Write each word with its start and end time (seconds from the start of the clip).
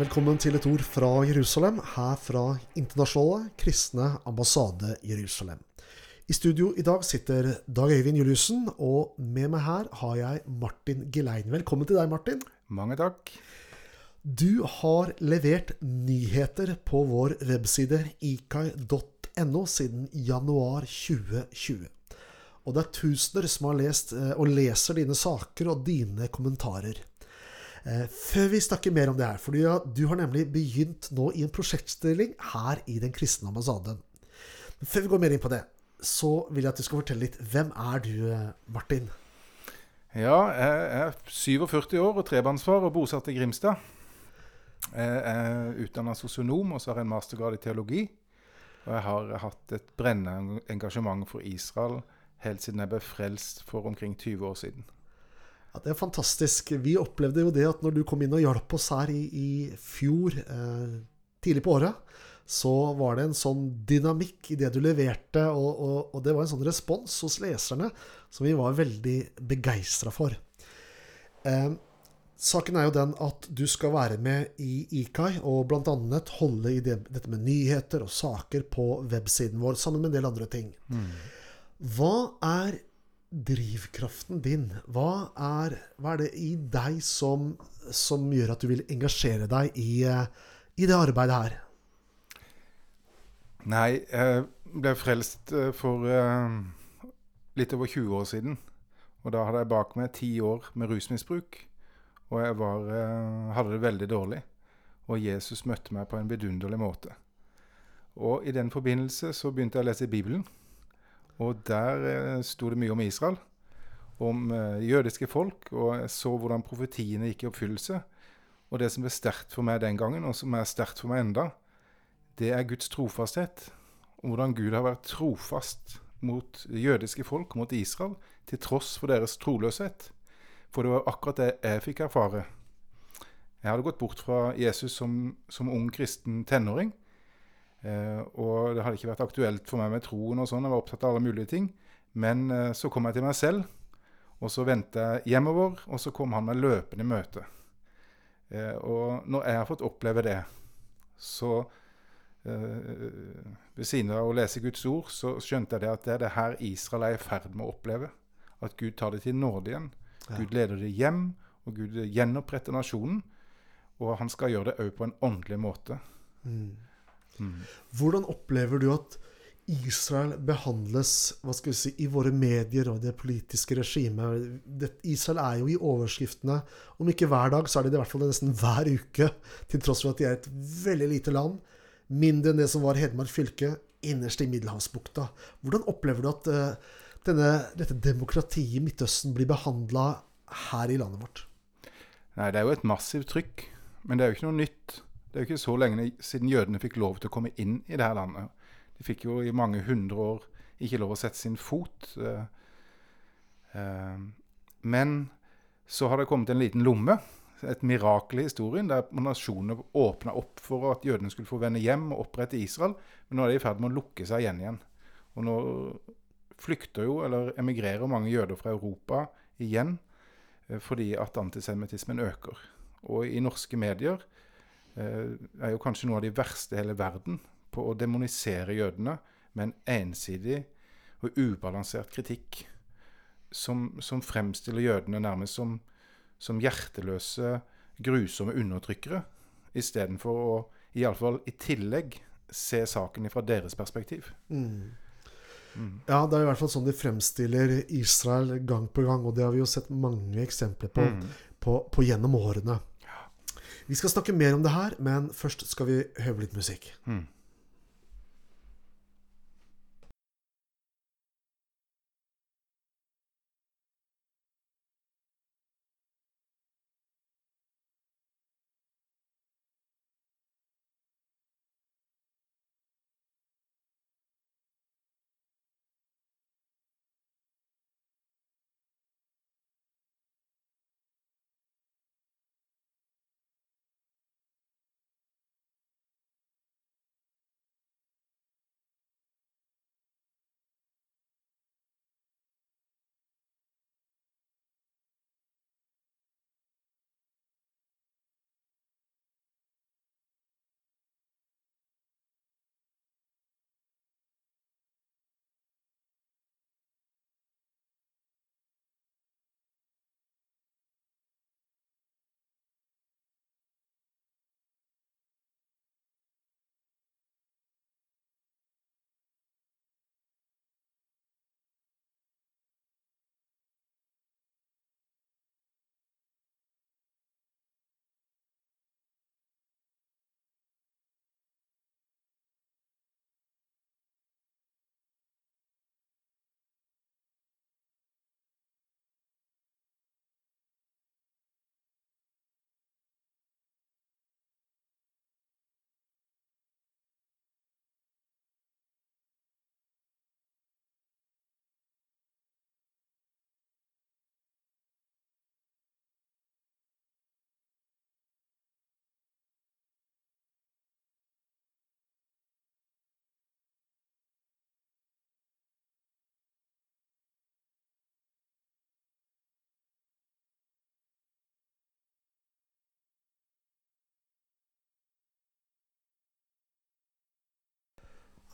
velkommen 0.00 0.38
til 0.40 0.56
et 0.58 0.64
ord 0.66 0.82
fra 0.82 1.08
Jerusalem, 1.22 1.76
her 1.94 2.16
fra 2.18 2.40
Internasjonale 2.74 3.52
kristne 3.60 4.08
ambassade 4.26 4.96
Jerusalem. 5.06 5.60
I 6.26 6.34
studio 6.34 6.72
i 6.74 6.82
dag 6.82 7.04
sitter 7.06 7.50
Dag 7.70 7.92
Øyvind 7.94 8.18
Juliussen, 8.18 8.64
og 8.74 9.14
med 9.18 9.52
meg 9.52 9.62
her 9.62 9.86
har 10.00 10.16
jeg 10.18 10.42
Martin 10.48 11.06
Gilein. 11.14 11.46
Velkommen 11.52 11.86
til 11.86 12.00
deg, 12.00 12.10
Martin. 12.10 12.42
Mange 12.74 12.98
takk. 12.98 13.30
Du 14.24 14.64
har 14.80 15.14
levert 15.22 15.76
nyheter 15.84 16.74
på 16.82 17.04
vår 17.12 17.36
webside 17.46 18.02
ikai.no 18.18 19.64
siden 19.70 20.08
januar 20.10 20.88
2020. 20.90 21.86
Og 22.64 22.74
det 22.74 22.82
er 22.82 22.94
tusener 22.98 23.46
som 23.46 23.70
har 23.70 23.82
lest 23.84 24.14
eh, 24.16 24.32
og 24.34 24.50
leser 24.50 24.98
dine 24.98 25.14
saker 25.14 25.70
og 25.70 25.86
dine 25.86 26.32
kommentarer. 26.34 26.98
Eh, 27.84 28.06
før 28.08 28.48
vi 28.54 28.62
snakker 28.64 28.94
mer 28.96 29.10
om 29.12 29.16
det 29.18 29.26
her, 29.26 29.40
for 29.40 29.52
du 29.52 30.06
har 30.08 30.16
nemlig 30.16 30.46
begynt 30.52 31.10
nå 31.12 31.28
i 31.36 31.42
en 31.44 31.52
prosjektstilling 31.52 32.32
her 32.54 32.80
i 32.88 32.98
Den 33.02 33.12
kristne 33.12 33.50
ambassaden. 33.50 33.98
Men 34.80 34.88
før 34.88 35.04
vi 35.04 35.12
går 35.12 35.20
mer 35.20 35.34
inn 35.36 35.42
på 35.42 35.52
det, 35.52 35.60
så 36.00 36.46
vil 36.50 36.64
jeg 36.64 36.72
at 36.72 36.80
du 36.80 36.86
skal 36.86 37.02
fortelle 37.02 37.26
litt. 37.26 37.36
Hvem 37.36 37.72
er 37.76 38.00
du, 38.04 38.14
eh, 38.32 38.48
Martin? 38.72 39.10
Ja, 40.14 40.38
jeg 40.54 40.80
er 41.02 41.12
47 41.26 41.98
år 42.00 42.22
og 42.22 42.26
trebarnsfar 42.26 42.86
og 42.86 42.92
bosatt 42.94 43.28
i 43.28 43.36
Grimstad. 43.36 43.76
Jeg 44.94 45.22
er 45.26 45.74
utdanna 45.84 46.14
sosionom, 46.14 46.72
og 46.72 46.80
så 46.80 46.92
har 46.92 47.00
jeg 47.00 47.08
en 47.08 47.14
mastergrad 47.16 47.56
i 47.56 47.62
teologi. 47.62 48.02
Og 48.86 48.92
jeg 48.92 49.02
har 49.02 49.38
hatt 49.42 49.72
et 49.72 49.86
brennende 49.96 50.60
engasjement 50.70 51.26
for 51.28 51.40
Israel 51.40 52.02
helt 52.44 52.62
siden 52.62 52.80
jeg 52.80 52.92
ble 52.92 53.00
frelst 53.00 53.64
for 53.68 53.88
omkring 53.88 54.14
20 54.16 54.46
år 54.46 54.54
siden. 54.60 54.84
Ja, 55.74 55.80
Det 55.82 55.90
er 55.90 55.98
fantastisk. 55.98 56.72
Vi 56.78 56.96
opplevde 57.00 57.42
jo 57.44 57.50
det 57.54 57.66
at 57.68 57.82
når 57.82 57.96
du 57.96 58.04
kom 58.06 58.22
inn 58.22 58.34
og 58.36 58.42
hjalp 58.44 58.76
oss 58.78 58.90
her 58.94 59.10
i, 59.10 59.24
i 59.26 59.48
fjor, 59.80 60.38
eh, 60.38 61.00
tidlig 61.42 61.64
på 61.64 61.74
året, 61.76 61.98
så 62.46 62.92
var 62.98 63.16
det 63.16 63.24
en 63.28 63.36
sånn 63.36 63.64
dynamikk 63.88 64.52
i 64.52 64.58
det 64.60 64.70
du 64.74 64.80
leverte, 64.84 65.46
og, 65.48 65.70
og, 65.80 65.98
og 66.14 66.22
det 66.24 66.34
var 66.36 66.44
en 66.44 66.52
sånn 66.52 66.66
respons 66.66 67.16
hos 67.24 67.40
leserne 67.40 67.88
som 68.30 68.44
vi 68.44 68.52
var 68.56 68.76
veldig 68.76 69.18
begeistra 69.48 70.12
for. 70.12 70.36
Eh, 71.48 71.70
saken 72.36 72.76
er 72.76 72.88
jo 72.88 72.96
den 72.98 73.14
at 73.24 73.48
du 73.48 73.64
skal 73.70 73.94
være 73.94 74.18
med 74.20 74.60
i 74.60 74.84
IKAI 75.00 75.40
og 75.40 75.70
bl.a. 75.72 76.20
holde 76.38 76.74
i 76.74 76.82
det, 76.84 76.98
dette 77.08 77.32
med 77.32 77.46
nyheter 77.48 78.04
og 78.04 78.12
saker 78.12 78.68
på 78.72 78.88
websiden 79.08 79.62
vår, 79.64 79.80
sammen 79.80 80.04
med 80.04 80.12
en 80.12 80.18
del 80.18 80.28
andre 80.28 80.50
ting. 80.52 80.74
Mm. 80.92 81.08
Hva 81.96 82.16
er 82.44 82.76
drivkraften 83.34 84.40
din? 84.44 84.68
Hva 84.86 85.34
er, 85.34 85.76
hva 85.98 86.14
er 86.14 86.24
det 86.24 86.30
i 86.38 86.54
deg 86.56 87.00
som, 87.04 87.54
som, 87.90 88.28
gjør 88.32 88.54
at 88.54 88.62
du 88.62 88.70
vil 88.70 88.84
engasjere 88.92 89.48
deg 89.50 89.74
i, 89.80 90.04
i 90.04 90.88
det 90.88 90.96
arbeidet 90.96 91.40
her? 91.42 91.58
Nei, 93.70 93.88
jeg 94.06 94.46
ble 94.74 94.94
frelst 94.98 95.54
eh, 95.56 95.70
for 95.72 96.04
uh, 96.04 96.58
litt 97.56 97.72
over 97.76 97.88
20 97.88 98.16
år 98.20 98.26
siden. 98.28 98.58
Og 99.24 99.32
da 99.32 99.46
hadde 99.48 99.62
jeg 99.64 99.72
bak 99.72 99.94
meg 99.96 100.12
ti 100.16 100.30
år 100.44 100.68
med 100.76 100.92
rusmisbruk. 100.92 101.62
Og 102.32 102.40
jeg 102.42 102.56
var, 102.58 102.88
hadde 103.56 103.72
det 103.72 103.84
veldig 103.84 104.08
dårlig. 104.10 104.40
Og 105.08 105.20
Jesus 105.20 105.64
møtte 105.68 105.94
meg 105.96 106.08
på 106.10 106.18
en 106.18 106.28
vidunderlig 106.28 106.80
måte. 106.80 107.14
Og 108.16 108.44
i 108.46 108.52
den 108.52 108.70
forbindelse 108.70 109.32
så 109.32 109.50
begynte 109.50 109.78
jeg 109.78 109.86
å 109.86 109.88
lese 109.88 110.10
Bibelen. 110.10 110.44
Og 111.42 111.64
der 111.66 112.38
uh, 112.38 112.44
sto 112.46 112.70
det 112.70 112.78
mye 112.78 112.94
om 112.94 113.02
Israel. 113.04 113.38
Om 114.22 114.50
uh, 114.52 114.82
jødiske 114.82 115.26
folk. 115.26 115.70
Og 115.72 115.96
jeg 116.00 116.10
så 116.12 116.34
hvordan 116.38 116.62
profetiene 116.66 117.30
gikk 117.32 117.44
i 117.44 117.50
oppfyllelse. 117.50 118.00
Og 118.70 118.80
det 118.82 118.90
som 118.92 119.04
ble 119.04 119.12
sterkt 119.12 119.54
for 119.54 119.66
meg 119.66 119.82
den 119.84 119.98
gangen, 119.98 120.24
og 120.26 120.34
som 120.34 120.54
er 120.56 120.66
sterkt 120.66 121.02
for 121.02 121.12
meg 121.12 121.22
enda, 121.22 121.50
det 122.40 122.50
er 122.56 122.66
Guds 122.66 122.88
trofasthet. 122.90 123.68
Og 124.22 124.32
hvordan 124.32 124.54
Gud 124.56 124.74
har 124.74 124.86
vært 124.86 125.06
trofast 125.06 125.98
mot 126.24 126.64
jødiske 126.70 127.24
folk, 127.28 127.54
mot 127.54 127.72
Israel, 127.72 128.16
til 128.48 128.58
tross 128.58 128.96
for 128.98 129.12
deres 129.12 129.36
troløshet. 129.38 130.10
For 130.74 130.82
det 130.82 130.94
var 130.94 131.08
akkurat 131.10 131.38
det 131.38 131.50
jeg 131.62 131.84
fikk 131.84 132.02
erfare. 132.08 132.44
Jeg 133.62 133.70
hadde 133.70 133.86
gått 133.86 134.00
bort 134.00 134.20
fra 134.20 134.52
Jesus 134.58 134.96
som, 134.98 135.36
som 135.48 135.70
ung 135.72 135.86
kristen 135.92 136.42
tenåring. 136.48 136.92
Eh, 137.84 138.20
og 138.40 138.74
det 138.74 138.84
hadde 138.84 138.96
ikke 138.96 139.10
vært 139.10 139.24
aktuelt 139.26 139.68
for 139.68 139.82
meg 139.82 139.92
med 139.92 140.04
troen 140.06 140.40
og 140.40 140.48
sånn. 140.48 140.64
Jeg 140.64 140.72
var 140.72 140.82
opptatt 140.82 141.04
av 141.04 141.14
alle 141.14 141.24
mulige 141.26 141.50
ting. 141.52 141.68
Men 142.20 142.46
eh, 142.54 142.72
så 142.76 142.88
kom 142.92 143.08
jeg 143.08 143.18
til 143.18 143.26
meg 143.26 143.36
selv, 143.36 143.64
og 144.40 144.52
så 144.52 144.64
vendte 144.66 145.02
jeg 145.02 145.34
hjemover, 145.34 145.80
og 145.90 146.00
så 146.00 146.12
kom 146.14 146.34
han 146.36 146.46
meg 146.48 146.60
løpende 146.62 147.04
i 147.04 147.10
møte. 147.10 147.46
Eh, 148.54 148.76
og 148.80 149.26
når 149.28 149.48
jeg 149.50 149.60
har 149.60 149.70
fått 149.70 149.86
oppleve 149.86 150.26
det, 150.26 150.42
så 151.16 151.64
ved 152.44 153.86
siden 153.88 154.10
av 154.12 154.26
å 154.28 154.34
lese 154.36 154.60
Guds 154.60 154.82
ord, 154.84 155.06
så 155.08 155.30
skjønte 155.40 155.78
jeg 155.78 155.80
det 155.80 155.88
at 155.88 156.02
det 156.04 156.10
er 156.12 156.18
det 156.20 156.32
her 156.34 156.56
Israel 156.60 157.06
er 157.06 157.14
i 157.16 157.20
ferd 157.22 157.46
med 157.54 157.64
å 157.64 157.70
oppleve. 157.70 158.10
At 158.60 158.74
Gud 158.76 158.98
tar 159.00 159.14
det 159.14 159.22
til 159.24 159.38
nåde 159.38 159.72
igjen. 159.72 159.86
Ja. 160.26 160.36
Gud 160.36 160.52
leder 160.52 160.82
det 160.82 160.90
hjem, 160.92 161.22
og 161.64 161.78
Gud 161.78 161.96
gjenoppretter 162.04 162.76
nasjonen. 162.76 163.22
Og 164.04 164.18
han 164.20 164.28
skal 164.28 164.52
gjøre 164.52 164.74
det 164.74 164.84
òg 164.84 164.92
på 164.98 165.08
en 165.08 165.16
åndelig 165.24 165.58
måte. 165.64 165.96
Mm. 166.44 166.76
Hvordan 167.98 168.26
opplever 168.30 168.82
du 168.82 168.90
at 168.94 169.18
Israel 169.64 170.34
behandles 170.44 171.10
hva 171.40 171.54
skal 171.56 171.72
vi 171.72 171.78
si, 171.78 171.92
i 172.04 172.08
våre 172.12 172.28
medier 172.36 172.90
og 172.92 173.00
det 173.00 173.14
politiske 173.16 173.78
regimet? 173.78 174.98
Israel 175.08 175.40
er 175.40 175.62
jo 175.62 175.70
i 175.72 175.78
overskriftene, 175.78 176.58
om 177.00 177.08
ikke 177.08 177.28
hver 177.32 177.54
dag, 177.54 177.68
så 177.68 177.80
er 177.80 177.88
det 177.88 177.96
i 177.96 178.02
hvert 178.02 178.12
fall 178.12 178.26
nesten 178.26 178.52
hver 178.60 178.90
uke. 178.92 179.30
Til 179.72 179.84
tross 179.84 180.04
for 180.04 180.12
at 180.12 180.20
de 180.20 180.28
er 180.28 180.36
et 180.36 180.50
veldig 180.84 181.08
lite 181.14 181.34
land 181.34 181.56
mindre 182.12 182.52
enn 182.52 182.60
det 182.60 182.68
som 182.70 182.84
var 182.84 183.00
Hedmark 183.00 183.32
fylke, 183.32 183.74
innerst 184.04 184.42
i 184.44 184.48
Middelhavsbukta. 184.50 185.30
Hvordan 185.64 185.86
opplever 185.88 186.24
du 186.24 186.28
at 186.28 186.50
uh, 186.52 186.98
denne, 187.24 187.50
dette 187.78 187.96
demokratiet 188.04 188.76
i 188.76 188.84
Midtøsten 188.84 189.32
blir 189.36 189.48
behandla 189.48 190.10
her 190.68 190.92
i 190.92 190.98
landet 191.00 191.22
vårt? 191.24 191.46
Nei, 192.36 192.50
Det 192.50 192.60
er 192.60 192.68
jo 192.68 192.74
et 192.76 192.84
massivt 192.84 193.30
trykk. 193.32 193.68
Men 194.04 194.20
det 194.20 194.24
er 194.24 194.30
jo 194.30 194.36
ikke 194.36 194.48
noe 194.50 194.58
nytt. 194.58 194.98
Det 195.34 195.40
er 195.40 195.42
jo 195.42 195.48
ikke 195.48 195.64
så 195.64 195.72
lenge 195.82 196.04
siden 196.22 196.46
jødene 196.46 196.78
fikk 196.78 197.00
lov 197.02 197.16
til 197.18 197.26
å 197.26 197.34
komme 197.34 197.50
inn 197.58 197.80
i 197.88 197.96
det 197.98 198.06
her 198.06 198.14
landet. 198.14 198.52
De 198.94 199.02
fikk 199.02 199.24
jo 199.26 199.40
i 199.42 199.50
mange 199.50 199.80
hundre 199.82 200.26
år 200.30 200.44
ikke 200.78 201.00
lov 201.02 201.16
å 201.16 201.18
sette 201.18 201.40
sin 201.40 201.56
fot. 201.58 202.06
Uh, 202.14 202.44
uh, 203.74 204.20
men 204.86 205.16
så 205.90 206.06
har 206.12 206.22
det 206.22 206.28
kommet 206.30 206.54
en 206.54 206.62
liten 206.62 206.86
lomme 206.86 207.18
et 207.66 207.82
mirakel 207.82 208.44
i 208.44 208.46
historien, 208.46 208.86
der 208.86 209.08
nasjonene 209.10 209.78
åpna 209.98 210.34
opp 210.38 210.62
for 210.62 210.92
at 210.92 211.04
jødene 211.06 211.32
skulle 211.32 211.50
få 211.50 211.58
vende 211.62 211.82
hjem 211.82 212.12
og 212.12 212.28
opprette 212.28 212.60
Israel. 212.60 212.94
Men 213.26 213.40
nå 213.40 213.46
er 213.46 213.54
de 213.54 213.58
i 213.58 213.64
ferd 213.64 213.82
med 213.82 213.90
å 213.90 213.96
lukke 213.98 214.26
seg 214.28 214.44
igjen 214.44 214.62
igjen. 214.62 214.80
Og 215.34 215.48
nå 215.48 215.56
flykter 216.62 217.08
jo, 217.08 217.18
eller 217.26 217.50
emigrerer 217.58 218.06
mange 218.06 218.30
jøder 218.30 218.58
fra 218.60 218.70
Europa 218.76 219.24
igjen 219.62 219.96
eh, 220.68 220.78
fordi 220.78 221.14
at 221.18 221.40
antisemittismen 221.40 222.22
øker. 222.22 222.60
Og 223.10 223.26
i 223.26 223.42
norske 223.42 223.78
medier 223.80 224.20
eh, 224.20 224.33
er 224.96 225.72
jo 225.72 225.80
kanskje 225.82 226.06
noe 226.06 226.20
av 226.20 226.26
de 226.26 226.34
verste 226.34 226.76
i 226.76 226.78
hele 226.78 226.94
verden 226.98 227.40
på 227.74 227.82
å 227.88 227.96
demonisere 227.98 228.76
jødene 228.76 229.16
med 229.54 229.64
en 229.66 229.74
ensidig 230.00 230.60
og 231.24 231.34
ubalansert 231.38 232.12
kritikk 232.14 232.60
som, 233.54 233.88
som 234.02 234.22
fremstiller 234.22 234.86
jødene 234.86 235.22
nærmest 235.22 235.58
som 235.58 235.78
som 236.44 236.60
hjerteløse, 236.62 237.60
grusomme 238.04 238.54
undertrykkere, 238.58 239.22
istedenfor 239.74 240.40
å 240.40 240.58
iallfall 240.98 241.40
i 241.48 241.54
tillegg 241.58 242.18
se 242.54 242.84
saken 242.86 243.30
fra 243.32 243.42
deres 243.46 243.74
perspektiv. 243.78 244.30
Mm. 244.48 244.92
Mm. 245.74 245.94
Ja, 246.06 246.20
det 246.30 246.38
er 246.38 246.44
i 246.44 246.48
hvert 246.50 246.60
fall 246.60 246.70
sånn 246.70 246.86
de 246.86 246.94
fremstiller 246.94 247.72
Israel 247.96 248.58
gang 248.66 248.86
på 248.94 249.06
gang, 249.06 249.24
og 249.26 249.34
det 249.34 249.46
har 249.46 249.54
vi 249.54 249.62
jo 249.62 249.70
sett 249.70 249.90
mange 249.90 250.42
eksempler 250.44 250.92
på, 250.94 251.06
mm. 251.16 251.24
på, 251.64 251.78
på 251.90 252.04
gjennom 252.06 252.36
årene. 252.38 252.78
Vi 253.86 253.94
skal 253.98 254.10
snakke 254.10 254.32
mer 254.32 254.54
om 254.56 254.62
det 254.64 254.72
her, 254.72 254.96
men 254.98 255.30
først 255.36 255.66
skal 255.68 255.88
vi 255.90 256.02
høre 256.24 256.40
litt 256.46 256.56
musikk. 256.56 256.88
Mm. 257.04 257.26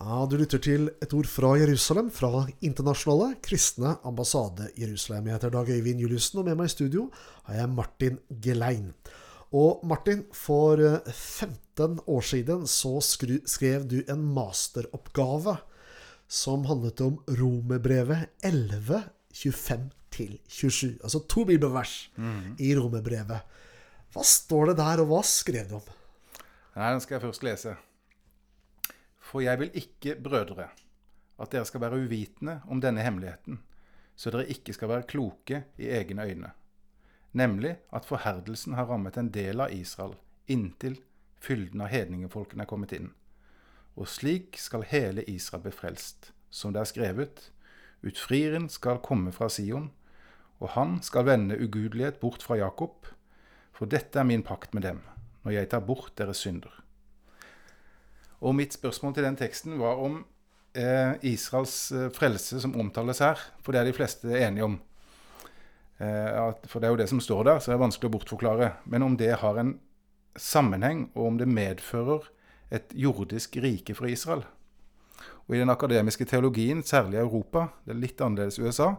Ja, 0.00 0.24
Du 0.24 0.38
lytter 0.40 0.56
til 0.64 0.86
et 1.04 1.12
ord 1.12 1.26
fra 1.28 1.50
Jerusalem, 1.60 2.06
fra 2.08 2.46
Internasjonale 2.64 3.34
kristne 3.44 3.98
ambassade 4.08 4.70
Jerusalem. 4.72 5.26
Jeg 5.28 5.36
heter 5.36 5.50
Dag 5.52 5.68
Øyvind 5.68 6.00
Juliussen, 6.00 6.38
og 6.40 6.46
med 6.46 6.56
meg 6.56 6.70
i 6.70 6.72
studio 6.72 7.10
har 7.44 7.58
jeg 7.58 7.68
Martin 7.68 8.16
Gelein. 8.40 8.94
Og 9.52 9.82
Martin, 9.84 10.22
for 10.32 10.80
15 11.12 11.98
år 12.08 12.24
siden 12.24 12.64
så 12.64 12.94
skrev 13.04 13.84
du 13.84 13.98
en 14.08 14.24
masteroppgave 14.24 15.58
som 16.26 16.64
handlet 16.64 17.04
om 17.04 17.20
Romerbrevet 17.28 18.32
11, 18.42 19.02
25-27. 19.36 20.96
Altså 21.04 21.20
to 21.28 21.44
bibelvers 21.44 22.08
mm. 22.16 22.56
i 22.56 22.72
Romerbrevet. 22.72 23.44
Hva 24.16 24.24
står 24.24 24.72
det 24.72 24.78
der, 24.80 25.04
og 25.04 25.12
hva 25.12 25.22
skrev 25.28 25.68
du 25.68 25.76
om? 25.82 25.94
Nei, 26.72 26.88
Den 26.88 27.04
skal 27.04 27.18
jeg 27.18 27.26
først 27.28 27.44
lese. 27.44 27.76
For 29.30 29.44
jeg 29.44 29.60
vil 29.60 29.70
ikke, 29.78 30.16
brødre, 30.18 30.68
at 31.40 31.52
dere 31.52 31.68
skal 31.68 31.84
være 31.84 32.00
uvitende 32.02 32.60
om 32.66 32.80
denne 32.82 33.04
hemmeligheten, 33.06 33.60
så 34.18 34.32
dere 34.34 34.50
ikke 34.50 34.74
skal 34.74 34.90
være 34.90 35.06
kloke 35.08 35.62
i 35.78 35.86
egne 35.94 36.26
øyne, 36.26 36.50
nemlig 37.32 37.76
at 37.94 38.08
forherdelsen 38.08 38.74
har 38.74 38.90
rammet 38.90 39.16
en 39.16 39.30
del 39.30 39.62
av 39.62 39.72
Israel 39.72 40.18
inntil 40.50 40.98
fylden 41.40 41.80
av 41.84 41.92
hedningefolkene 41.92 42.64
er 42.64 42.70
kommet 42.70 42.92
inn. 42.96 43.12
Og 43.96 44.08
slik 44.10 44.58
skal 44.60 44.86
hele 44.90 45.24
Israel 45.30 45.64
bli 45.64 45.72
frelst, 45.74 46.32
som 46.50 46.74
det 46.74 46.82
er 46.82 46.90
skrevet, 46.90 47.46
utfrieren 48.06 48.68
skal 48.72 49.02
komme 49.04 49.32
fra 49.32 49.48
Sion, 49.52 49.90
og 50.60 50.74
han 50.76 50.98
skal 51.04 51.26
vende 51.28 51.58
ugudelighet 51.60 52.20
bort 52.20 52.44
fra 52.44 52.58
Jakob, 52.60 53.08
for 53.72 53.88
dette 53.88 54.20
er 54.20 54.28
min 54.28 54.44
pakt 54.44 54.74
med 54.76 54.84
dem, 54.84 55.00
når 55.44 55.56
jeg 55.56 55.70
tar 55.72 55.86
bort 55.86 56.12
deres 56.20 56.42
synder. 56.44 56.72
Og 58.40 58.56
mitt 58.56 58.74
spørsmål 58.74 59.14
til 59.14 59.26
den 59.26 59.36
teksten 59.36 59.78
var 59.80 60.00
om 60.00 60.22
eh, 60.74 61.18
Israels 61.28 61.92
eh, 61.92 62.08
frelse 62.14 62.60
som 62.62 62.76
omtales 62.80 63.20
her. 63.20 63.40
For 63.64 63.72
det 63.72 63.82
er 63.82 63.90
de 63.90 63.96
fleste 63.96 64.32
enige 64.32 64.64
om. 64.64 64.78
Eh, 66.00 66.30
at, 66.48 66.64
for 66.66 66.80
det 66.80 66.88
er 66.88 66.94
jo 66.94 67.00
det 67.02 67.08
som 67.12 67.20
står 67.20 67.44
der, 67.44 67.58
så 67.60 67.70
det 67.70 67.76
er 67.76 67.84
vanskelig 67.84 68.08
å 68.08 68.14
bortforklare. 68.16 68.72
Men 68.88 69.04
om 69.04 69.16
det 69.20 69.34
har 69.42 69.60
en 69.60 69.74
sammenheng, 70.40 71.10
og 71.14 71.26
om 71.26 71.40
det 71.40 71.50
medfører 71.50 72.30
et 72.72 72.94
jordisk 72.94 73.58
rike 73.60 73.94
for 73.98 74.08
Israel. 74.08 74.46
Og 75.48 75.56
I 75.56 75.60
den 75.60 75.72
akademiske 75.72 76.24
teologien, 76.24 76.82
særlig 76.86 77.18
i 77.18 77.24
Europa, 77.24 77.66
det 77.84 77.96
er 77.96 78.04
litt 78.04 78.20
annerledes 78.22 78.60
USA, 78.62 78.94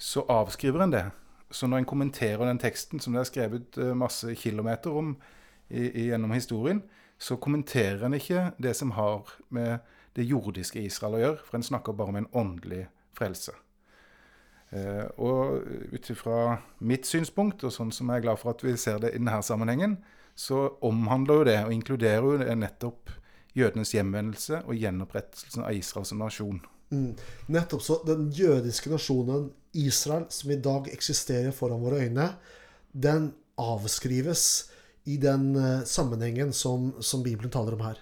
så 0.00 0.24
avskriver 0.32 0.82
en 0.82 0.94
det. 0.94 1.04
Så 1.52 1.68
når 1.68 1.82
en 1.82 1.88
kommenterer 1.92 2.46
den 2.48 2.58
teksten, 2.58 3.00
som 3.00 3.14
det 3.14 3.20
er 3.22 3.30
skrevet 3.30 3.78
eh, 3.78 3.94
masse 3.94 4.34
kilometer 4.40 4.90
om 4.90 5.14
i, 5.68 5.84
i, 5.84 6.06
gjennom 6.08 6.32
historien, 6.34 6.82
så 7.18 7.36
kommenterer 7.40 8.04
en 8.04 8.16
ikke 8.16 8.50
det 8.62 8.74
som 8.76 8.94
har 8.98 9.28
med 9.54 9.78
det 10.14 10.26
jordiske 10.28 10.82
Israel 10.82 11.16
å 11.18 11.22
gjøre, 11.22 11.44
for 11.46 11.58
en 11.58 11.66
snakker 11.66 11.96
bare 11.96 12.12
om 12.12 12.20
en 12.20 12.30
åndelig 12.36 12.84
frelse. 13.16 13.54
Eh, 14.74 15.06
og 15.22 15.62
ut 15.94 16.10
ifra 16.10 16.58
mitt 16.82 17.06
synspunkt, 17.06 17.64
og 17.64 17.74
sånn 17.74 17.92
som 17.94 18.10
jeg 18.10 18.22
er 18.22 18.26
glad 18.26 18.40
for 18.42 18.54
at 18.54 18.62
vi 18.64 18.76
ser 18.80 19.00
det 19.02 19.14
i 19.14 19.20
denne 19.20 19.40
sammenhengen, 19.46 19.98
så 20.34 20.66
omhandler 20.82 21.40
jo 21.40 21.48
det, 21.48 21.58
og 21.66 21.74
inkluderer 21.74 22.26
jo 22.26 22.38
det 22.42 22.56
nettopp 22.58 23.12
jødenes 23.54 23.94
hjemvendelse 23.94 24.64
og 24.64 24.78
gjenopprettelsen 24.78 25.62
av 25.66 25.78
Israel 25.78 26.06
som 26.08 26.22
nasjon. 26.22 26.58
Mm. 26.94 27.14
Nettopp 27.54 27.82
så 27.82 28.00
Den 28.06 28.28
jødiske 28.34 28.90
nasjonen 28.90 29.48
Israel, 29.74 30.26
som 30.30 30.50
i 30.50 30.60
dag 30.62 30.90
eksisterer 30.92 31.54
foran 31.54 31.82
våre 31.82 32.04
øyne, 32.06 32.28
den 32.92 33.32
avskrives 33.58 34.70
i 35.04 35.18
den 35.20 35.52
uh, 35.56 35.84
sammenhengen 35.84 36.52
som, 36.56 36.92
som, 37.04 37.22
Bibelen 37.22 37.52
taler 37.52 37.76
om 37.76 37.84
her. 37.84 38.00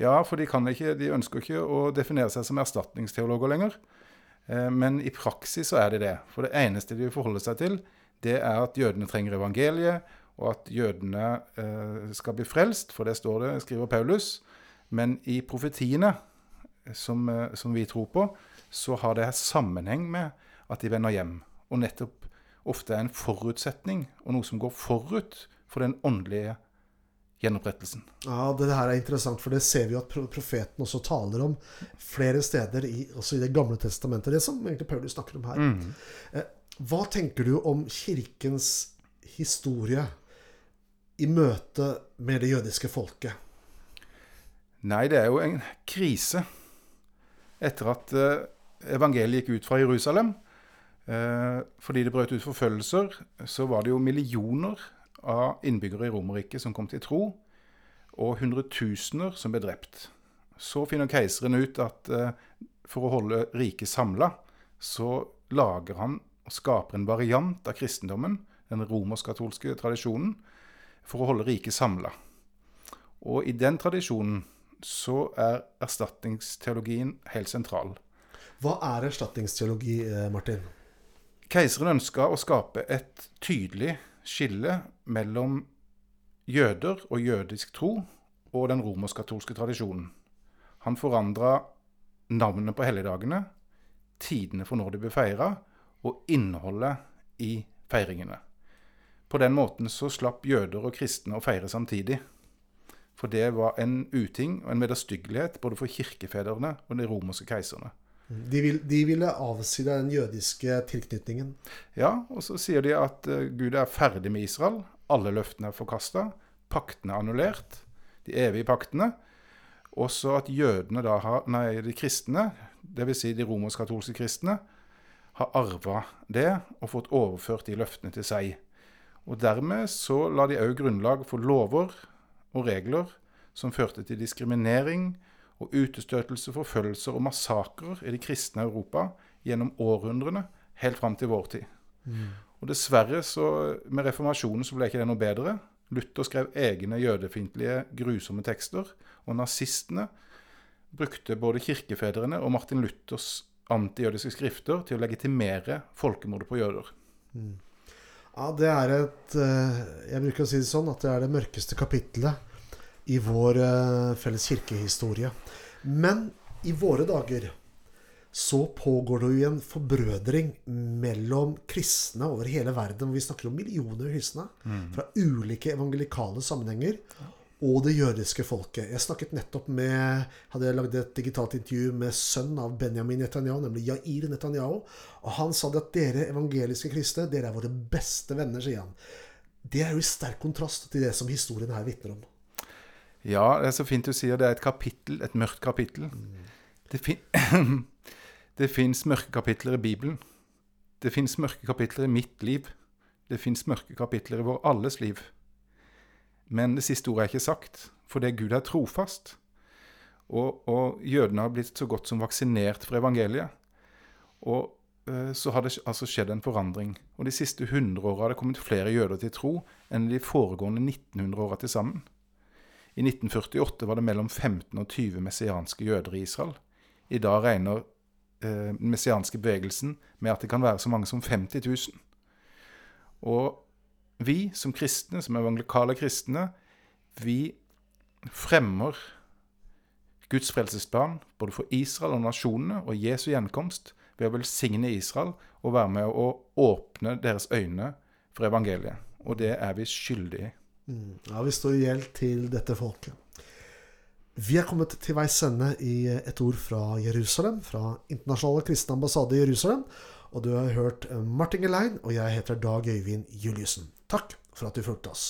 Ja, 0.00 0.16
for 0.26 0.40
de, 0.40 0.48
ikke, 0.48 0.94
de, 0.98 1.12
ønsker 1.14 1.42
ikke 1.42 1.62
å 1.62 1.90
definere 1.94 2.30
seg 2.32 2.46
som 2.48 2.58
erstatningsteologer 2.62 3.52
lenger. 3.52 3.76
Eh, 4.50 4.70
men 4.70 5.00
i 5.00 5.12
praksis 5.14 5.70
så 5.70 5.80
er 5.82 5.94
de 5.94 6.02
det. 6.02 6.14
For 6.34 6.46
det 6.46 6.54
eneste 6.58 6.96
de 6.98 7.10
forholder 7.12 7.44
seg 7.44 7.60
til, 7.60 7.76
det 8.24 8.38
er 8.40 8.62
at 8.62 8.78
jødene 8.78 9.08
trenger 9.10 9.36
evangeliet, 9.38 10.16
og 10.40 10.54
at 10.54 10.70
jødene 10.72 11.26
eh, 11.60 12.10
skal 12.16 12.36
bli 12.38 12.46
frelst, 12.48 12.94
for 12.96 13.08
det 13.08 13.18
står 13.18 13.44
det, 13.44 13.52
skriver 13.66 13.90
Paulus. 13.90 14.40
Men 14.90 15.18
i 15.28 15.40
profetiene, 15.44 16.14
som, 16.96 17.28
eh, 17.28 17.52
som 17.54 17.76
vi 17.76 17.84
tror 17.88 18.08
på, 18.12 18.26
så 18.70 18.96
har 18.96 19.18
det 19.18 19.34
sammenheng 19.36 20.08
med 20.10 20.30
at 20.70 20.80
de 20.82 20.90
vender 20.90 21.14
hjem. 21.14 21.40
Og 21.70 21.82
nettopp 21.84 22.26
ofte 22.70 22.94
er 22.94 23.04
en 23.04 23.12
forutsetning, 23.12 24.06
og 24.24 24.34
noe 24.36 24.46
som 24.46 24.60
går 24.62 24.72
forut 24.74 25.44
for 25.70 25.84
den 25.84 25.96
åndelige 26.06 26.56
gjenopprettelsen. 27.40 28.02
Ja, 28.26 28.52
Det 28.58 28.68
her 28.74 28.88
er 28.88 28.98
interessant, 28.98 29.40
for 29.40 29.54
det 29.54 29.62
ser 29.64 29.88
vi 29.88 29.96
at 29.96 30.08
profeten 30.08 30.84
også 30.84 31.00
taler 31.04 31.44
om 31.44 31.56
flere 31.98 32.42
steder, 32.44 32.84
i, 32.84 33.08
også 33.16 33.38
i 33.38 33.40
Det 33.40 33.52
gamle 33.54 33.76
testamentet. 33.80 34.32
Det 34.32 34.42
som 34.42 34.60
egentlig 34.66 34.88
Paulus 34.88 35.16
snakker 35.16 35.36
om 35.36 35.44
her. 35.48 35.56
Mm. 35.56 35.94
Eh, 36.32 36.44
hva 36.80 37.04
tenker 37.08 37.44
du 37.44 37.58
om 37.58 37.86
kirkens 37.88 38.92
historie 39.36 40.04
i 41.20 41.26
møte 41.26 41.94
med 42.18 42.40
det 42.40 42.52
jødiske 42.52 42.88
folket? 42.88 43.32
Nei, 44.82 45.08
det 45.08 45.18
er 45.20 45.26
jo 45.28 45.40
en 45.40 45.60
krise. 45.88 46.44
Etter 47.60 47.90
at 47.92 48.12
eh, 48.16 48.46
evangeliet 48.96 49.48
gikk 49.48 49.60
ut 49.60 49.68
fra 49.68 49.80
Jerusalem, 49.80 50.34
eh, 51.08 51.60
fordi 51.80 52.04
det 52.04 52.12
brøt 52.12 52.32
ut 52.32 52.44
forfølgelser, 52.44 53.12
så 53.44 53.66
var 53.68 53.84
det 53.84 53.92
jo 53.92 54.00
millioner 54.00 54.80
av 55.22 55.64
innbyggere 55.66 56.08
i 56.08 56.12
Romerriket 56.14 56.62
som 56.62 56.74
kom 56.76 56.88
til 56.90 57.02
tro, 57.04 57.22
og 58.20 58.40
hundretusener 58.40 59.36
som 59.36 59.54
ble 59.54 59.62
drept. 59.64 60.08
Så 60.60 60.84
finner 60.88 61.08
keiseren 61.08 61.56
ut 61.56 61.78
at 61.80 62.08
eh, 62.12 62.32
for 62.90 63.06
å 63.06 63.12
holde 63.14 63.44
riket 63.56 63.88
samla, 63.88 64.32
så 64.80 65.22
lager 65.54 66.00
han 66.00 66.18
og 66.46 66.54
skaper 66.54 66.98
en 66.98 67.06
variant 67.08 67.68
av 67.68 67.76
kristendommen, 67.78 68.40
den 68.70 68.84
romersk-katolske 68.86 69.74
tradisjonen, 69.78 70.34
for 71.06 71.22
å 71.22 71.30
holde 71.32 71.46
riket 71.48 71.74
samla. 71.74 72.10
Og 73.26 73.46
i 73.48 73.54
den 73.56 73.78
tradisjonen 73.80 74.44
så 74.84 75.28
er 75.38 75.62
erstatningsteologien 75.84 77.16
helt 77.34 77.50
sentral. 77.50 77.94
Hva 78.60 78.76
er 78.84 79.08
erstatningsteologi, 79.08 80.02
eh, 80.08 80.28
Martin? 80.32 80.60
Keiseren 81.50 81.96
ønska 81.96 82.28
å 82.28 82.38
skape 82.38 82.84
et 82.88 83.28
tydelig 83.40 83.96
skille 84.30 84.80
mellom 85.10 85.64
jøder 86.50 87.02
og 87.10 87.22
jødisk 87.22 87.72
tro 87.74 87.92
og 88.52 88.68
den 88.70 88.82
romersk-katolske 88.82 89.54
tradisjonen. 89.54 90.10
Han 90.86 90.96
forandra 90.96 91.58
navnet 92.30 92.76
på 92.76 92.86
helligdagene, 92.86 93.44
tidene 94.22 94.66
for 94.66 94.80
når 94.80 94.94
de 94.94 95.02
ble 95.02 95.10
feira, 95.14 95.50
og 96.06 96.24
innholdet 96.32 96.96
i 97.42 97.60
feiringene. 97.90 98.38
På 99.30 99.38
den 99.38 99.52
måten 99.54 99.90
så 99.92 100.08
slapp 100.10 100.46
jøder 100.48 100.86
og 100.88 100.94
kristne 100.96 101.36
å 101.38 101.44
feire 101.44 101.68
samtidig. 101.70 102.18
For 103.14 103.30
det 103.30 103.50
var 103.54 103.76
en 103.78 104.06
uting 104.14 104.62
og 104.64 104.72
en 104.72 104.82
vederstyggelighet 104.82 105.60
både 105.62 105.76
for 105.78 105.92
kirkefedrene 105.92 106.72
og 106.88 106.98
de 106.98 107.06
romerske 107.06 107.46
keiserne. 107.46 107.92
De, 108.30 108.60
vil, 108.62 108.78
de, 108.86 109.00
ville 109.08 109.26
avsi 109.42 109.82
deg 109.82 110.04
den 110.04 110.12
jødiske 110.14 110.76
tilknytningen. 110.90 111.54
Ja, 111.98 112.12
og 112.30 112.44
så 112.46 112.54
sier 112.62 112.84
de 112.86 112.94
at 112.94 113.26
uh, 113.26 113.48
Gud 113.58 113.74
er 113.74 113.90
ferdig 113.90 114.30
med 114.30 114.46
Israel. 114.46 114.84
Alle 115.10 115.32
løftene 115.34 115.72
er 115.72 115.76
forkasta. 115.76 116.28
Paktene 116.70 117.16
er 117.16 117.24
annullert. 117.24 117.80
De 118.28 118.36
evige 118.38 118.68
paktene. 118.68 119.12
Også 119.98 120.36
at 120.38 120.50
jødene 120.52 121.02
da 121.02 121.16
har, 121.24 121.42
nei, 121.50 121.80
de 121.82 121.94
kristne, 121.96 122.52
dvs. 122.86 123.24
Si 123.24 123.32
de 123.34 123.46
romersk-katolske 123.46 124.14
kristne, 124.20 124.60
har 125.40 125.50
arva 125.56 126.04
det 126.28 126.60
og 126.80 126.92
fått 126.92 127.10
overført 127.10 127.66
de 127.66 127.78
løftene 127.80 128.12
til 128.14 128.26
seg. 128.26 128.52
Og 129.26 129.40
Dermed 129.42 129.90
så 129.90 130.28
la 130.30 130.46
de 130.50 130.58
òg 130.60 130.76
grunnlag 130.78 131.26
for 131.26 131.42
lover 131.42 131.90
og 132.54 132.66
regler 132.66 133.10
som 133.56 133.74
førte 133.74 134.04
til 134.06 134.18
diskriminering 134.20 135.14
og 135.60 135.74
utestøtelse, 135.76 136.54
forfølgelser 136.56 137.16
og 137.16 137.24
massakrer 137.26 138.00
i 138.06 138.14
det 138.14 138.22
kristne 138.24 138.64
Europa 138.64 139.10
gjennom 139.46 139.74
århundrene, 139.80 140.46
helt 140.80 141.00
fram 141.00 141.16
til 141.20 141.30
vår 141.32 141.50
tid. 141.52 141.66
Mm. 142.08 142.30
Og 142.60 142.68
Dessverre, 142.68 143.22
så 143.24 143.44
med 143.88 144.08
reformasjonen, 144.08 144.64
så 144.64 144.76
ble 144.76 144.88
ikke 144.88 145.00
det 145.00 145.08
noe 145.08 145.20
bedre. 145.20 145.58
Luther 145.92 146.26
skrev 146.26 146.50
egne 146.56 147.00
jødefiendtlige, 147.00 147.84
grusomme 147.96 148.44
tekster. 148.46 148.88
Og 149.28 149.36
nazistene 149.36 150.08
brukte 150.96 151.36
både 151.40 151.62
kirkefedrene 151.64 152.40
og 152.40 152.52
Martin 152.52 152.82
Luthers 152.84 153.46
antijødiske 153.70 154.32
skrifter 154.34 154.84
til 154.86 154.98
å 154.98 155.02
legitimere 155.04 155.82
folkemordet 155.98 156.48
på 156.50 156.58
jøder. 156.60 156.88
Mm. 157.36 157.58
Ja, 158.30 158.48
det 158.56 158.68
er 158.70 158.92
et 158.94 159.34
eh, 159.38 159.78
Jeg 160.12 160.22
bruker 160.24 160.44
å 160.44 160.48
si 160.48 160.60
det 160.62 160.68
sånn 160.68 160.88
at 160.90 161.02
det 161.02 161.10
er 161.10 161.24
det 161.24 161.32
mørkeste 161.34 161.76
kapittelet 161.78 162.49
i 163.10 163.18
vår 163.22 163.58
uh, 163.58 164.14
felles 164.18 164.46
kirkehistorie. 164.52 165.30
Men 165.82 166.28
i 166.68 166.72
våre 166.76 167.06
dager 167.08 167.48
så 168.32 168.66
pågår 168.66 169.20
det 169.20 169.28
jo 169.32 169.48
en 169.48 169.60
forbrødring 169.60 170.52
mellom 171.02 171.56
kristne 171.66 172.28
over 172.30 172.46
hele 172.46 172.70
verden. 172.70 173.12
Vi 173.12 173.20
snakker 173.24 173.48
om 173.48 173.56
millioner 173.58 174.12
kristne 174.12 174.46
mm. 174.62 174.84
fra 174.94 175.08
ulike 175.18 175.72
evangelikale 175.74 176.42
sammenhenger. 176.42 177.00
og 177.60 177.82
det 177.84 177.92
jødiske 177.92 178.44
folket. 178.48 178.86
Jeg 178.88 179.02
snakket 179.04 179.34
nettopp 179.36 179.66
med 179.68 180.22
hadde 180.54 180.70
lagd 180.72 180.94
et 180.96 181.10
digitalt 181.18 181.58
intervju 181.58 181.90
med 181.92 182.14
sønnen 182.16 182.62
av 182.62 182.78
Benjamin 182.80 183.20
Netanyahu, 183.20 183.60
nemlig 183.66 183.82
Yair 183.90 184.30
Netanyahu. 184.32 184.78
Og 185.20 185.34
han 185.36 185.52
sa 185.52 185.68
det 185.68 185.82
at 185.82 185.90
dere 185.92 186.28
evangeliske 186.30 186.88
kristne, 186.94 187.26
dere 187.28 187.50
er 187.50 187.58
våre 187.58 187.68
beste 187.68 188.38
venner, 188.38 188.64
sier 188.64 188.80
han. 188.80 188.94
Det 189.60 189.82
er 189.84 189.92
jo 189.92 190.00
i 190.00 190.08
sterk 190.08 190.40
kontrast 190.40 190.88
til 190.92 191.04
det 191.04 191.12
som 191.18 191.28
historien 191.28 191.74
her 191.74 191.84
vitner 191.84 192.14
om. 192.14 192.24
Ja, 193.24 193.58
det 193.60 193.68
er 193.68 193.76
så 193.76 193.84
fint 193.84 194.08
du 194.08 194.14
sier 194.16 194.38
det 194.40 194.46
er 194.48 194.56
et 194.56 194.64
kapittel, 194.64 195.20
et 195.22 195.34
mørkt 195.36 195.60
kapittel. 195.60 196.08
Det, 196.92 197.00
fin 197.04 197.20
det 198.58 198.70
fins 198.72 199.04
mørke 199.06 199.32
kapitler 199.32 199.76
i 199.76 199.82
Bibelen. 199.82 200.18
Det 201.02 201.12
fins 201.12 201.36
mørke 201.38 201.66
kapitler 201.66 202.08
i 202.08 202.12
mitt 202.12 202.42
liv. 202.42 202.68
Det 203.30 203.40
fins 203.40 203.66
mørke 203.68 203.94
kapitler 203.96 204.40
i 204.40 204.46
vår 204.48 204.60
alles 204.64 205.00
liv. 205.00 205.20
Men 206.48 206.74
det 206.74 206.84
siste 206.84 207.12
ordet 207.12 207.22
er 207.22 207.30
ikke 207.30 207.44
sagt, 207.44 207.90
fordi 208.10 208.32
Gud 208.34 208.52
er 208.56 208.64
trofast. 208.64 209.36
Og, 210.30 210.62
og 210.68 211.00
jødene 211.04 211.44
har 211.44 211.52
blitt 211.54 211.78
så 211.78 211.86
godt 211.86 212.08
som 212.08 212.22
vaksinert 212.22 212.84
for 212.86 212.98
evangeliet. 212.98 213.52
Og 214.40 214.72
øh, 215.06 215.34
så 215.34 215.50
har 215.50 215.60
det 215.66 215.78
altså 215.86 216.08
skjedd 216.08 216.32
en 216.32 216.42
forandring. 216.42 216.96
Og 217.18 217.28
de 217.28 217.34
siste 217.34 217.64
100 217.68 218.00
åra 218.06 218.22
har 218.22 218.34
det 218.34 218.40
kommet 218.40 218.58
flere 218.58 218.92
jøder 218.94 219.20
til 219.20 219.34
tro 219.34 219.52
enn 219.92 220.08
de 220.10 220.22
foregående 220.22 220.82
1900 220.88 221.44
åra 221.44 221.60
til 221.60 221.68
sammen. 221.68 222.02
I 222.96 223.04
1948 223.06 223.86
var 223.86 223.94
det 223.94 224.04
mellom 224.04 224.28
15 224.28 224.78
og 224.78 224.88
20 224.88 225.20
messianske 225.20 225.84
jøder 225.84 226.14
i 226.14 226.22
Israel. 226.22 226.56
I 227.08 227.18
dag 227.18 227.42
regner 227.42 227.82
den 228.42 228.76
eh, 228.76 228.80
messianske 228.80 229.38
bevegelsen 229.38 229.98
med 230.18 230.32
at 230.32 230.42
det 230.42 230.50
kan 230.50 230.62
være 230.62 230.78
så 230.78 230.88
mange 230.88 231.06
som 231.06 231.22
50 231.22 231.66
000. 231.66 231.76
Og 233.22 233.66
vi 234.18 234.50
som 234.54 234.72
kristne, 234.72 235.22
som 235.22 235.36
evangelikale 235.36 235.94
kristne, 235.94 236.48
vi 237.22 237.52
fremmer 238.32 238.96
Guds 240.30 240.52
frelsesplan 240.52 241.18
både 241.38 241.52
for 241.52 241.64
Israel 241.70 242.12
og 242.12 242.20
nasjonene 242.20 242.82
og 242.86 242.96
Jesu 242.96 243.30
gjenkomst 243.30 243.94
ved 244.18 244.28
å 244.28 244.36
velsigne 244.36 244.92
Israel 244.92 245.32
og 245.62 245.74
være 245.74 245.92
med 245.96 246.06
å 246.06 246.26
åpne 246.60 247.16
deres 247.22 247.48
øyne 247.52 247.94
for 248.36 248.46
evangeliet. 248.46 248.96
Og 249.20 249.38
det 249.38 249.56
er 249.58 249.74
vi 249.76 249.88
skyldige 249.88 250.50
i. 250.50 250.59
Ja, 250.86 251.42
vi 251.42 251.52
står 251.54 251.76
i 251.76 251.82
gjeld 251.84 252.06
til 252.16 252.46
dette 252.52 252.76
folket. 252.78 253.14
Vi 254.40 254.56
er 254.56 254.64
kommet 254.64 254.94
til 255.02 255.16
veis 255.18 255.36
ende 255.44 255.74
i 255.84 256.06
et 256.08 256.40
ord 256.40 256.56
fra 256.56 256.96
Jerusalem, 257.02 257.60
fra 257.66 257.98
Internasjonale 258.08 258.64
kristne 258.64 258.96
ambassade 258.96 259.36
i 259.36 259.42
Jerusalem. 259.42 259.84
Og 260.30 260.44
du 260.46 260.52
har 260.54 260.72
hørt 260.76 261.08
Martin 261.26 261.66
Gelein, 261.66 261.98
og 262.02 262.14
jeg 262.14 262.38
heter 262.38 262.54
Dag 262.62 262.88
Øyvind 262.88 263.26
Juliussen. 263.30 263.90
Takk 264.08 264.38
for 264.54 264.70
at 264.70 264.78
du 264.78 264.86
fulgte 264.86 265.10
oss. 265.10 265.26